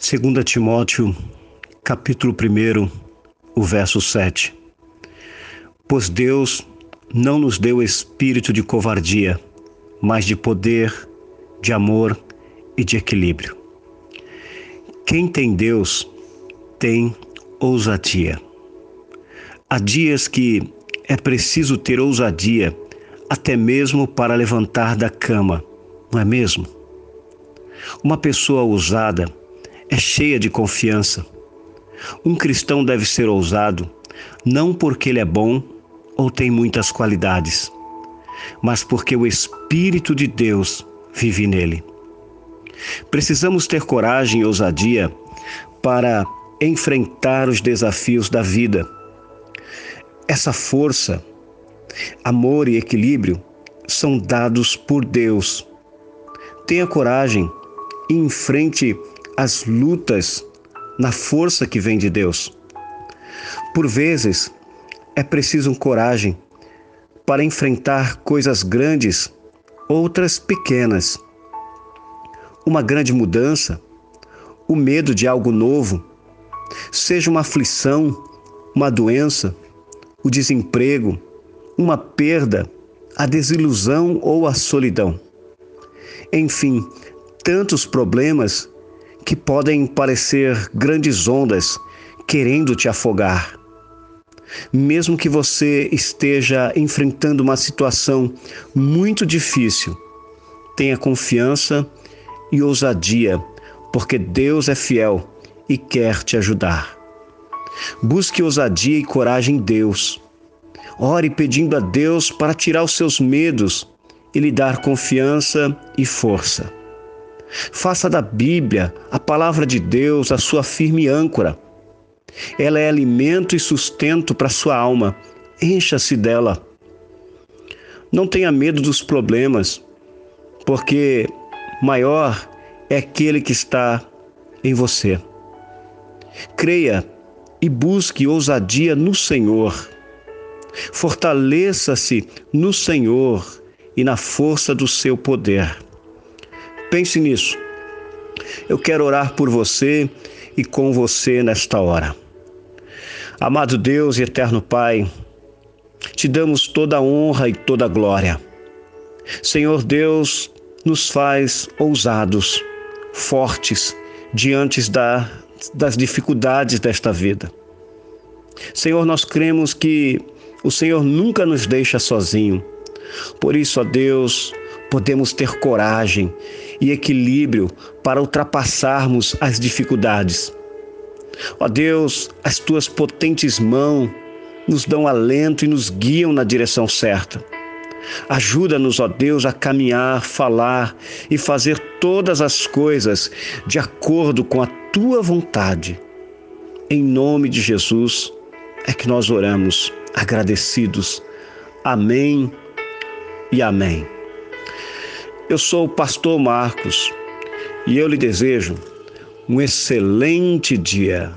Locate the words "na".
60.98-61.12, 144.04-144.16, 186.32-186.44